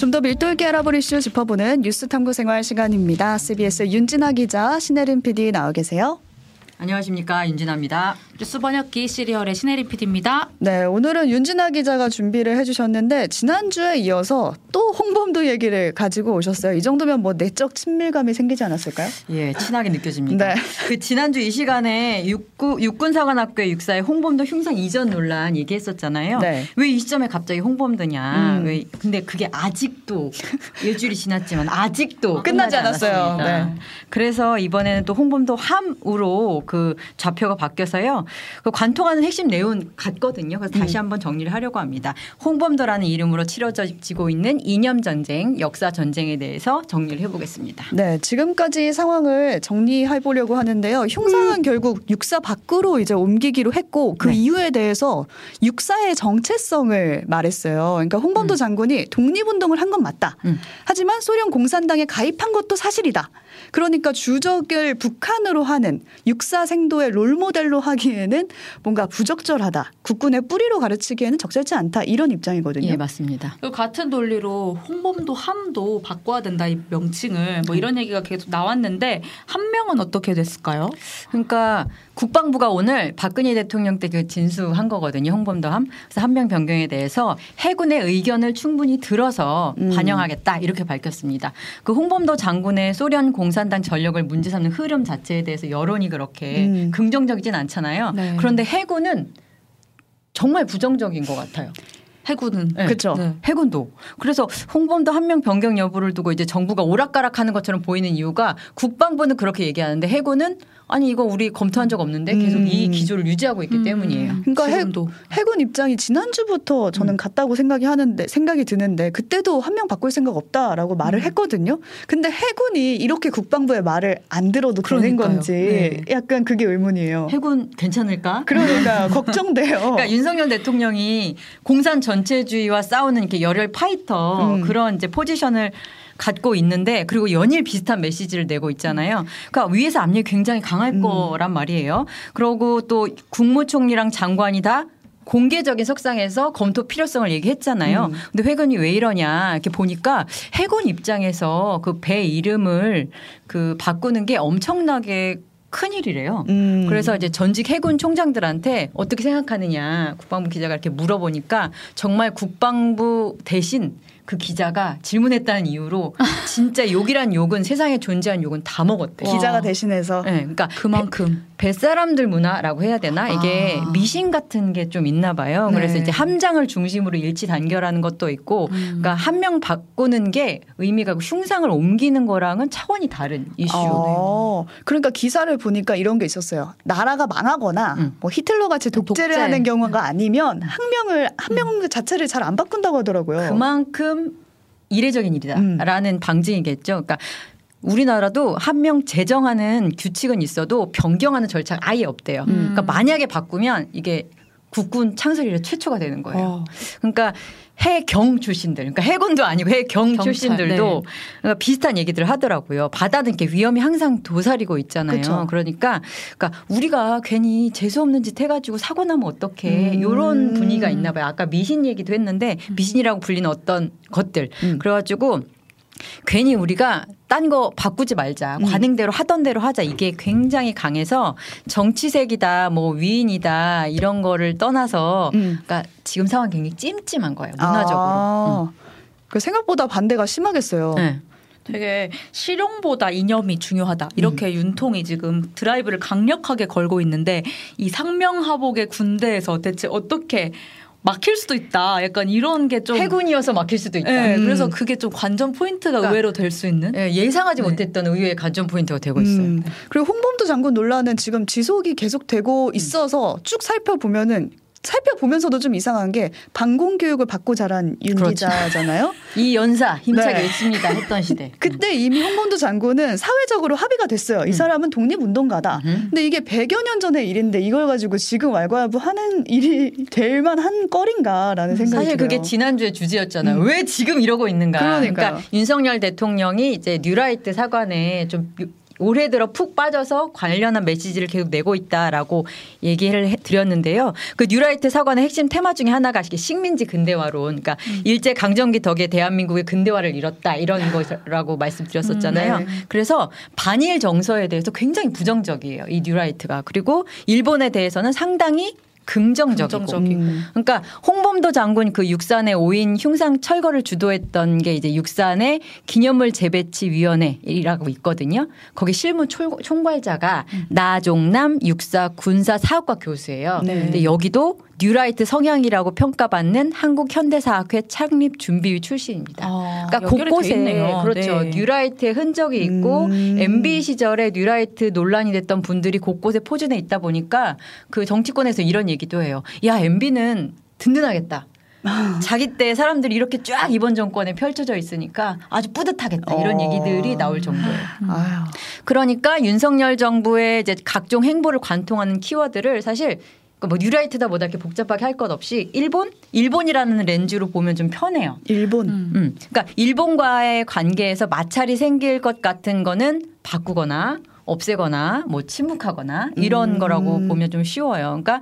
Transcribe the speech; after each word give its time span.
좀 0.00 0.10
더 0.10 0.22
밀도 0.22 0.52
있게 0.52 0.64
알아볼 0.64 0.94
이슈 0.94 1.20
짚어보는 1.20 1.82
뉴스 1.82 2.08
탐구 2.08 2.32
생활 2.32 2.64
시간입니다. 2.64 3.36
CBS 3.36 3.86
윤진아 3.88 4.32
기자, 4.32 4.80
신혜림 4.80 5.20
PD 5.20 5.52
나와 5.52 5.72
계세요. 5.72 6.18
안녕하십니까 6.78 7.46
윤진아입니다. 7.46 8.16
뉴스 8.40 8.58
번역기 8.58 9.06
시리얼의 9.06 9.54
신혜림 9.54 9.88
PD입니다. 9.88 10.48
네, 10.60 10.84
오늘은 10.84 11.28
윤진아 11.28 11.70
기자가 11.70 12.08
준비를 12.08 12.56
해주셨는데 12.56 13.26
지난주에 13.26 13.98
이어서 13.98 14.54
또 14.72 14.92
홍범도 14.92 15.46
얘기를 15.46 15.92
가지고 15.92 16.32
오셨어요. 16.36 16.72
이 16.72 16.80
정도면 16.80 17.20
뭐 17.20 17.34
내적 17.34 17.74
친밀감이 17.74 18.32
생기지 18.32 18.64
않았을까요? 18.64 19.10
예, 19.28 19.52
친하게 19.52 19.90
느껴집니다. 19.90 20.54
네. 20.54 20.60
그 20.88 20.98
지난주 20.98 21.38
이 21.38 21.50
시간에 21.50 22.24
육구, 22.24 22.78
육군사관학교 22.80 23.68
육사의 23.68 24.00
홍범도 24.00 24.44
흉상 24.44 24.74
이전 24.78 25.10
논란 25.10 25.54
얘기했었잖아요. 25.54 26.38
네. 26.38 26.64
왜 26.76 26.90
이 26.90 26.98
시점에 26.98 27.28
갑자기 27.28 27.60
홍범도냐? 27.60 28.58
음. 28.60 28.64
왜 28.64 28.84
근데 28.98 29.20
그게 29.20 29.48
아직도 29.52 30.32
일주일이 30.82 31.14
지났지만 31.14 31.68
아직도 31.68 32.42
끝나지 32.42 32.74
않았어요. 32.76 33.12
않았습니다. 33.12 33.66
네. 33.66 33.74
그래서 34.08 34.58
이번에는 34.58 35.04
또 35.04 35.12
홍범도 35.12 35.56
함으로 35.56 36.62
그 36.64 36.96
좌표가 37.18 37.56
바뀌어서요. 37.56 38.24
그 38.62 38.70
관통하는 38.70 39.22
핵심 39.22 39.48
내용 39.48 39.82
같거든요. 39.96 40.58
그래서 40.58 40.78
다시 40.78 40.96
음. 40.96 41.00
한번 41.00 41.20
정리를 41.20 41.52
하려고 41.52 41.78
합니다. 41.78 42.14
홍범도라는 42.44 43.06
이름으로 43.06 43.44
치러지고 43.44 44.30
있는 44.30 44.58
이념 44.64 45.02
전쟁, 45.02 45.60
역사 45.60 45.90
전쟁에 45.90 46.36
대해서 46.36 46.82
정리를 46.86 47.20
해보겠습니다. 47.20 47.84
네, 47.92 48.18
지금까지 48.18 48.92
상황을 48.92 49.60
정리해 49.60 50.20
보려고 50.20 50.56
하는데요. 50.56 51.02
흉상은 51.10 51.62
결국 51.62 52.08
육사 52.08 52.40
밖으로 52.40 53.00
이제 53.00 53.12
옮기기로 53.14 53.72
했고 53.74 54.14
그 54.18 54.28
네. 54.28 54.34
이유에 54.34 54.70
대해서 54.70 55.26
육사의 55.62 56.14
정체성을 56.16 57.24
말했어요. 57.26 57.92
그러니까 57.94 58.18
홍범도 58.18 58.54
음. 58.54 58.56
장군이 58.56 59.06
독립운동을 59.10 59.78
한 59.78 59.90
건 59.90 60.04
맞다. 60.04 60.36
음. 60.44 60.56
하지만 60.84 61.20
소련 61.20 61.50
공산당에 61.50 62.04
가입한 62.04 62.52
것도 62.52 62.76
사실이다. 62.76 63.28
그러니까 63.72 64.12
주적을 64.12 64.94
북한으로 64.94 65.64
하는 65.64 66.00
육사 66.28 66.64
생도의 66.64 67.10
롤모델로 67.10 67.80
하기에 67.80 68.19
는 68.28 68.48
뭔가 68.82 69.06
부적절하다. 69.06 69.92
국군의 70.02 70.42
뿌리로 70.48 70.78
가르치기에는 70.80 71.38
적절치 71.38 71.74
않다. 71.74 72.02
이런 72.04 72.30
입장이거든요. 72.30 72.86
예, 72.86 72.96
맞습니다. 72.96 73.56
그리고 73.60 73.74
같은 73.74 74.10
논리로 74.10 74.74
홍범도 74.88 75.32
함도 75.32 76.02
바꿔야 76.02 76.42
된다 76.42 76.66
이 76.66 76.78
명칭을 76.90 77.62
뭐 77.66 77.76
이런 77.76 77.96
얘기가 77.96 78.22
계속 78.22 78.50
나왔는데 78.50 79.22
한 79.46 79.70
명은 79.70 80.00
어떻게 80.00 80.34
됐을까요? 80.34 80.90
그러니까 81.30 81.86
국방부가 82.20 82.68
오늘 82.68 83.12
박근혜 83.16 83.54
대통령 83.54 83.98
때 83.98 84.10
그 84.10 84.26
진수한 84.26 84.88
거거든요. 84.88 85.30
홍범도함. 85.30 85.86
그래서 85.86 86.20
한명 86.20 86.48
변경에 86.48 86.88
대해서 86.88 87.38
해군의 87.60 88.00
의견을 88.00 88.54
충분히 88.54 88.98
들어서 88.98 89.74
음. 89.78 89.90
반영하겠다 89.90 90.58
이렇게 90.58 90.82
밝혔습니다. 90.84 91.52
그 91.84 91.92
홍범도 91.92 92.36
장군의 92.36 92.92
소련 92.92 93.32
공산당 93.32 93.82
전력을 93.82 94.20
문제 94.24 94.50
삼는 94.50 94.72
흐름 94.72 95.04
자체에 95.04 95.44
대해서 95.44 95.70
여론이 95.70 96.08
그렇게 96.08 96.66
음. 96.66 96.90
긍정적이진 96.92 97.54
않잖아요. 97.54 98.10
네. 98.10 98.34
그런데 98.36 98.64
해군은 98.64 99.32
정말 100.34 100.66
부정적인 100.66 101.24
것 101.24 101.36
같아요. 101.36 101.72
해군은 102.30 102.70
네. 102.76 102.84
그렇죠. 102.86 103.14
네. 103.18 103.34
해군도 103.44 103.90
그래서 104.18 104.46
홍범도 104.72 105.12
한 105.12 105.20
명 105.30 105.40
변경 105.42 105.78
여부를 105.78 106.14
두고 106.14 106.32
이제 106.32 106.44
정부가 106.46 106.82
오락가락하는 106.82 107.52
것처럼 107.52 107.82
보이는 107.82 108.08
이유가 108.10 108.56
국방부는 108.74 109.36
그렇게 109.36 109.64
얘기하는데 109.66 110.08
해군은 110.08 110.56
아니 110.92 111.08
이거 111.08 111.22
우리 111.22 111.50
검토한 111.50 111.88
적 111.88 112.00
없는데 112.00 112.34
계속 112.34 112.58
음. 112.58 112.66
이 112.66 112.88
기조를 112.88 113.24
유지하고 113.28 113.62
있기 113.62 113.76
음. 113.76 113.84
때문이에요. 113.84 114.34
그러니까 114.42 114.64
해- 114.66 114.78
지금도 114.78 115.08
해 115.36 115.44
군 115.44 115.60
입장이 115.60 115.96
지난주부터 115.96 116.86
음. 116.88 116.92
저는 116.92 117.16
같다고 117.16 117.54
생각이 117.54 117.84
하는데 117.84 118.26
생각이 118.26 118.64
드는데 118.64 119.10
그때도 119.10 119.60
한 119.60 119.74
명 119.74 119.86
바꿀 119.86 120.10
생각 120.10 120.36
없다라고 120.36 120.96
말을 120.96 121.20
음. 121.20 121.24
했거든요. 121.26 121.78
근데 122.08 122.28
해군이 122.28 122.96
이렇게 122.96 123.30
국방부의 123.30 123.82
말을 123.82 124.16
안 124.28 124.50
들어도 124.50 124.82
되는 124.82 125.16
그러니까요. 125.16 125.28
건지 125.36 125.52
네. 125.52 126.00
약간 126.10 126.44
그게 126.44 126.64
의문이에요. 126.64 127.28
해군 127.30 127.70
괜찮을까? 127.76 128.42
그러니까 128.46 129.06
걱정돼요. 129.14 129.78
그러니까 129.78 130.10
윤석열 130.10 130.48
대통령이 130.48 131.36
공산 131.62 132.00
전 132.00 132.19
체주의와 132.24 132.82
싸우는 132.82 133.22
이렇게 133.22 133.40
열혈 133.40 133.72
파이터 133.72 134.54
음. 134.56 134.60
그런 134.62 134.96
이제 134.96 135.06
포지션을 135.06 135.72
갖고 136.18 136.54
있는데 136.54 137.04
그리고 137.04 137.30
연일 137.30 137.64
비슷한 137.64 138.00
메시지를 138.02 138.46
내고 138.46 138.70
있잖아요. 138.70 139.24
그러니까 139.50 139.72
위에서 139.74 140.00
압력이 140.00 140.24
굉장히 140.24 140.60
강할 140.60 140.92
음. 140.94 141.00
거란 141.02 141.52
말이에요. 141.52 142.04
그러고 142.34 142.82
또 142.82 143.08
국무총리랑 143.30 144.10
장관이 144.10 144.60
다 144.60 144.84
공개적인 145.24 145.84
석상에서 145.84 146.52
검토 146.52 146.88
필요성을 146.88 147.30
얘기했잖아요. 147.30 148.06
음. 148.06 148.18
근데 148.32 148.50
해군이 148.50 148.76
왜 148.78 148.90
이러냐 148.90 149.52
이렇게 149.52 149.70
보니까 149.70 150.26
해군 150.54 150.86
입장에서 150.88 151.80
그 151.82 152.00
배 152.00 152.22
이름을 152.24 153.10
그 153.46 153.76
바꾸는 153.78 154.26
게 154.26 154.36
엄청나게 154.36 155.40
큰 155.70 155.92
일이래요. 155.92 156.44
음. 156.48 156.86
그래서 156.88 157.14
이제 157.16 157.28
전직 157.28 157.70
해군 157.70 157.96
총장들한테 157.96 158.90
어떻게 158.92 159.22
생각하느냐 159.22 160.16
국방부 160.18 160.50
기자가 160.50 160.74
이렇게 160.74 160.90
물어보니까 160.90 161.70
정말 161.94 162.34
국방부 162.34 163.38
대신 163.44 163.96
그 164.24 164.36
기자가 164.36 164.98
질문했다는 165.02 165.66
이유로 165.66 166.14
진짜 166.46 166.90
욕이란 166.90 167.34
욕은 167.34 167.64
세상에 167.64 167.98
존재한 167.98 168.42
욕은 168.42 168.62
다 168.64 168.84
먹었대. 168.84 169.26
와. 169.26 169.32
기자가 169.34 169.60
대신해서 169.60 170.22
네, 170.22 170.32
그러니까 170.40 170.68
그만큼 170.76 171.44
뱃사람들 171.58 172.26
문화라고 172.26 172.82
해야 172.82 172.96
되나 172.98 173.28
이게 173.28 173.78
아. 173.84 173.90
미신 173.92 174.30
같은 174.30 174.72
게 174.72 174.90
좀 174.90 175.06
있나 175.06 175.34
봐요. 175.34 175.70
그래서 175.72 175.94
네. 175.94 176.00
이제 176.00 176.10
함장을 176.10 176.66
중심으로 176.66 177.16
일치 177.18 177.46
단결하는 177.46 178.00
것도 178.00 178.28
있고, 178.30 178.68
음. 178.72 178.78
그러니까 179.00 179.14
한 179.14 179.40
명 179.40 179.60
바꾸는 179.60 180.30
게 180.32 180.60
의미가 180.78 181.14
흉상을 181.14 181.68
옮기는 181.70 182.26
거랑은 182.26 182.70
차원이 182.70 183.08
다른 183.08 183.46
이슈네요. 183.56 183.90
어, 183.92 184.66
그러니까 184.84 185.10
기사를 185.10 185.54
보니까 185.58 185.96
이런 185.96 186.18
게 186.18 186.26
있었어요. 186.26 186.74
나라가 186.84 187.26
망하거나 187.26 187.94
음. 187.98 188.16
뭐 188.20 188.30
히틀러 188.32 188.68
같이 188.68 188.90
독재를 188.90 189.30
독재. 189.34 189.40
하는 189.40 189.62
경우가 189.62 190.04
아니면 190.04 190.60
학명을 190.62 191.30
학명 191.38 191.88
자체를 191.88 192.26
잘 192.26 192.40
안 192.42 192.56
바꾼다고 192.56 192.96
하더라고요. 192.98 193.50
그만큼 193.50 194.09
이례적인 194.88 195.32
음. 195.32 195.36
일이다라는 195.36 196.20
방증이겠죠. 196.20 196.92
그러니까 197.04 197.18
우리나라도 197.82 198.56
한 198.58 198.80
명 198.82 199.04
제정하는 199.04 199.92
규칙은 199.96 200.42
있어도 200.42 200.90
변경하는 200.92 201.48
절차가 201.48 201.80
아예 201.88 202.04
없대요. 202.04 202.42
음. 202.48 202.54
그러니까 202.74 202.82
만약에 202.82 203.26
바꾸면 203.26 203.88
이게 203.92 204.28
국군 204.70 205.16
창설 205.16 205.46
이래 205.46 205.60
최초가 205.60 205.98
되는 205.98 206.22
거예요. 206.22 206.46
어. 206.46 206.64
그러니까 207.00 207.32
해경 207.80 208.40
출신들, 208.40 208.84
그러니까 208.84 209.02
해군도 209.02 209.44
아니고 209.44 209.70
해경 209.70 210.14
경찰, 210.14 210.24
출신들도 210.24 211.02
네. 211.04 211.10
그러니까 211.40 211.58
비슷한 211.58 211.96
얘기들을 211.96 212.28
하더라고요. 212.28 212.90
바다는 212.90 213.34
이렇게 213.34 213.46
위험이 213.46 213.80
항상 213.80 214.22
도사리고 214.22 214.78
있잖아요. 214.78 215.16
그쵸. 215.16 215.46
그러니까 215.48 216.02
그러니까 216.36 216.64
우리가 216.68 217.20
괜히 217.24 217.70
재수 217.70 218.02
없는 218.02 218.22
짓 218.22 218.38
해가지고 218.38 218.76
사고 218.76 219.04
나면 219.04 219.26
어떡해 219.26 219.94
음. 219.94 219.98
이런 219.98 220.54
분위기가 220.54 220.90
있나 220.90 221.12
봐요. 221.12 221.24
아까 221.24 221.46
미신 221.46 221.86
얘기도 221.86 222.12
했는데 222.12 222.58
미신이라고 222.76 223.20
불리는 223.20 223.48
어떤 223.48 223.90
것들. 224.10 224.50
음. 224.62 224.78
그래가지고 224.78 225.40
괜히 226.26 226.54
우리가 226.54 227.06
딴 227.28 227.48
거 227.48 227.70
바꾸지 227.74 228.14
말자. 228.14 228.58
음. 228.58 228.64
관행대로 228.64 229.10
하던 229.12 229.42
대로 229.42 229.60
하자. 229.60 229.82
이게 229.82 230.12
굉장히 230.16 230.72
강해서 230.74 231.36
정치색이다, 231.68 232.70
뭐 232.70 232.92
위인이다 232.92 233.88
이런 233.88 234.22
거를 234.22 234.58
떠나서 234.58 235.30
음. 235.34 235.58
그러니까 235.64 235.82
지금 236.04 236.26
상황 236.26 236.50
굉장히 236.50 236.76
찜찜한 236.76 237.34
거예요. 237.34 237.54
문화적으로. 237.58 237.98
아, 237.98 238.72
그 239.28 239.40
생각보다 239.40 239.86
반대가 239.86 240.26
심하겠어요. 240.26 240.90
음. 240.92 240.96
네. 240.96 241.20
되게 241.64 242.10
실용보다 242.32 243.10
이념이 243.10 243.58
중요하다. 243.58 244.08
이렇게 244.16 244.52
윤통이 244.54 245.04
지금 245.04 245.52
드라이브를 245.54 246.00
강력하게 246.00 246.66
걸고 246.66 247.00
있는데 247.02 247.42
이 247.76 247.88
상명하복의 247.88 248.86
군대에서 248.86 249.60
대체 249.60 249.86
어떻게 249.88 250.52
막힐 251.02 251.36
수도 251.36 251.54
있다. 251.54 252.02
약간 252.04 252.28
이런 252.28 252.68
게 252.68 252.80
좀 252.84 252.96
해군이어서 252.96 253.52
막힐 253.52 253.78
수도 253.78 253.98
있다. 253.98 254.10
네, 254.10 254.36
음. 254.36 254.44
그래서 254.44 254.68
그게 254.68 254.96
좀 254.96 255.10
관전 255.10 255.52
포인트가 255.52 255.92
그러니까 255.92 256.10
의외로 256.10 256.32
될 256.32 256.50
수 256.50 256.66
있는. 256.66 256.92
예, 256.94 257.10
예상하지 257.12 257.62
네. 257.62 257.68
못했던 257.68 258.06
의외의 258.06 258.36
관전 258.36 258.66
포인트가 258.66 258.98
되고 258.98 259.20
있어요. 259.20 259.44
음. 259.44 259.62
그리고 259.88 260.06
홍범도 260.12 260.44
장군 260.46 260.74
논란은 260.74 261.16
지금 261.16 261.46
지속이 261.46 261.94
계속되고 261.94 262.72
있어서 262.74 263.38
쭉 263.44 263.62
살펴보면은 263.62 264.50
살펴보면서도 264.82 265.58
좀 265.58 265.74
이상한 265.74 266.10
게 266.10 266.30
방공 266.54 266.96
교육을 266.96 267.26
받고 267.26 267.54
자란 267.54 267.96
윤 268.02 268.14
그렇죠. 268.14 268.46
기자잖아요. 268.46 269.12
이 269.36 269.54
연사 269.54 269.96
힘차게 269.96 270.32
네. 270.32 270.42
외칩니다 270.42 270.88
했던 270.88 271.22
시대. 271.22 271.52
그때 271.60 271.92
이미 271.92 272.22
홍범도 272.22 272.56
장군은 272.56 273.18
사회적으로 273.18 273.76
합의가 273.76 274.06
됐어요. 274.06 274.44
이 274.44 274.48
음. 274.48 274.52
사람은 274.52 274.90
독립운동가다. 274.90 275.82
음. 275.84 276.06
근데 276.10 276.24
이게 276.24 276.40
100여 276.40 276.82
년 276.82 276.98
전의 276.98 277.28
일인데 277.28 277.60
이걸 277.60 277.86
가지고 277.86 278.16
지금 278.16 278.52
왈가왈부하는 278.52 279.46
일이 279.48 280.06
될 280.10 280.40
만한 280.40 280.88
거린가라는 280.88 281.76
생각이 281.76 281.96
사실 281.96 282.16
들어요. 282.16 282.28
그게 282.28 282.42
지난주의 282.42 282.94
주제였잖아요. 282.94 283.56
음. 283.56 283.66
왜 283.66 283.84
지금 283.84 284.20
이러고 284.20 284.48
있는가. 284.48 284.78
그러니까요. 284.78 285.12
그러니까 285.12 285.48
윤석열 285.52 286.00
대통령이 286.00 286.72
이제 286.72 286.98
뉴라이트 287.02 287.52
사관에 287.52 288.28
좀 288.28 288.54
올해 289.00 289.28
들어 289.28 289.50
푹 289.50 289.74
빠져서 289.74 290.32
관련한 290.32 290.84
메시지를 290.84 291.26
계속 291.26 291.48
내고 291.48 291.74
있다라고 291.74 292.46
얘기를 292.82 293.26
해 293.26 293.36
드렸는데요. 293.36 294.12
그 294.36 294.46
뉴라이트 294.48 294.90
사관의 294.90 295.24
핵심 295.24 295.48
테마 295.48 295.74
중에 295.74 295.88
하나가 295.88 296.22
식민지 296.22 296.84
근대화론, 296.84 297.62
그러니까 297.62 297.76
음. 297.88 298.02
일제 298.04 298.34
강점기 298.34 298.80
덕에 298.80 299.08
대한민국의 299.08 299.64
근대화를 299.64 300.14
이뤘다 300.14 300.56
이런 300.56 300.82
거라고 300.92 301.56
말씀드렸었잖아요. 301.56 302.58
네. 302.58 302.66
그래서 302.88 303.30
반일 303.56 303.98
정서에 303.98 304.48
대해서 304.48 304.70
굉장히 304.70 305.10
부정적이에요. 305.12 305.86
이 305.88 306.02
뉴라이트가 306.02 306.62
그리고 306.64 307.06
일본에 307.26 307.70
대해서는 307.70 308.12
상당히 308.12 308.76
긍정적이고 309.04 309.68
긍정적이고. 309.78 310.20
음. 310.20 310.42
그러니까 310.52 310.82
홍범도 311.06 311.52
장군 311.52 311.92
그 311.92 312.06
육사 312.08 312.37
내 312.37 312.54
5인 312.54 312.96
흉상 312.98 313.40
철거를 313.40 313.82
주도했던 313.82 314.58
게 314.58 314.74
이제 314.74 314.94
육사 314.94 315.35
내 315.35 315.60
기념물 315.86 316.32
재배치 316.32 316.90
위원회라고 316.90 317.88
있거든요. 317.90 318.46
거기 318.74 318.92
실무 318.92 319.26
총- 319.26 319.58
총괄자가 319.62 320.46
나종남 320.68 321.58
육사 321.64 322.08
군사 322.16 322.56
사학과 322.58 322.94
교수예요. 322.96 323.62
네. 323.64 323.74
근데 323.80 324.04
여기도 324.04 324.58
뉴라이트 324.80 325.24
성향이라고 325.24 325.92
평가받는 325.92 326.72
한국 326.72 327.14
현대사학회 327.14 327.82
창립 327.88 328.38
준비위 328.38 328.80
출신입니다. 328.80 329.46
아, 329.46 329.86
그러니까 329.88 330.10
곳곳에 330.10 330.54
있네요. 330.54 331.02
그렇죠. 331.02 331.42
네. 331.42 331.50
뉴라이트의 331.50 332.12
흔적이 332.12 332.62
있고 332.64 333.04
음. 333.06 333.36
MB 333.38 333.82
시절에 333.82 334.30
뉴라이트 334.34 334.90
논란이 334.94 335.32
됐던 335.32 335.62
분들이 335.62 335.98
곳곳에 335.98 336.40
포진해 336.40 336.76
있다 336.78 336.98
보니까 336.98 337.56
그 337.90 338.06
정치권에서 338.06 338.62
이런 338.62 338.88
얘기도 338.88 339.22
해요. 339.22 339.42
야 339.64 339.78
MB는 339.78 340.54
든든하겠다. 340.78 341.46
자기 342.22 342.58
때 342.58 342.74
사람들이 342.74 343.14
이렇게 343.14 343.42
쫙 343.42 343.72
이번 343.72 343.94
정권에 343.94 344.34
펼쳐져 344.34 344.76
있으니까 344.76 345.38
아주 345.48 345.72
뿌듯하겠다 345.72 346.34
이런 346.40 346.60
어. 346.60 346.62
얘기들이 346.62 347.16
나올 347.16 347.40
정도예요. 347.40 347.78
그러니까 348.84 349.42
윤석열 349.42 349.96
정부의 349.96 350.60
이제 350.60 350.76
각종 350.84 351.24
행보를 351.24 351.58
관통하는 351.60 352.20
키워드를 352.20 352.82
사실 352.82 353.18
그뭐 353.60 353.76
뉴라이트다 353.78 354.28
뭐다 354.28 354.46
이렇게 354.46 354.58
복잡하게 354.58 355.04
할 355.04 355.16
것 355.16 355.30
없이 355.30 355.68
일본 355.74 356.10
일본이라는 356.32 357.04
렌즈로 357.04 357.50
보면 357.50 357.74
좀 357.76 357.90
편해요. 357.90 358.38
일본. 358.46 358.88
음. 358.88 359.12
음. 359.14 359.34
그러니까 359.50 359.72
일본과의 359.76 360.64
관계에서 360.64 361.26
마찰이 361.26 361.76
생길 361.76 362.20
것 362.20 362.40
같은 362.42 362.82
거는 362.84 363.22
바꾸거나 363.42 364.20
없애거나 364.46 365.24
뭐 365.28 365.42
침묵하거나 365.42 366.30
이런 366.36 366.74
음. 366.74 366.78
거라고 366.78 367.20
보면 367.28 367.50
좀 367.50 367.62
쉬워요. 367.62 368.20
그러니까 368.22 368.40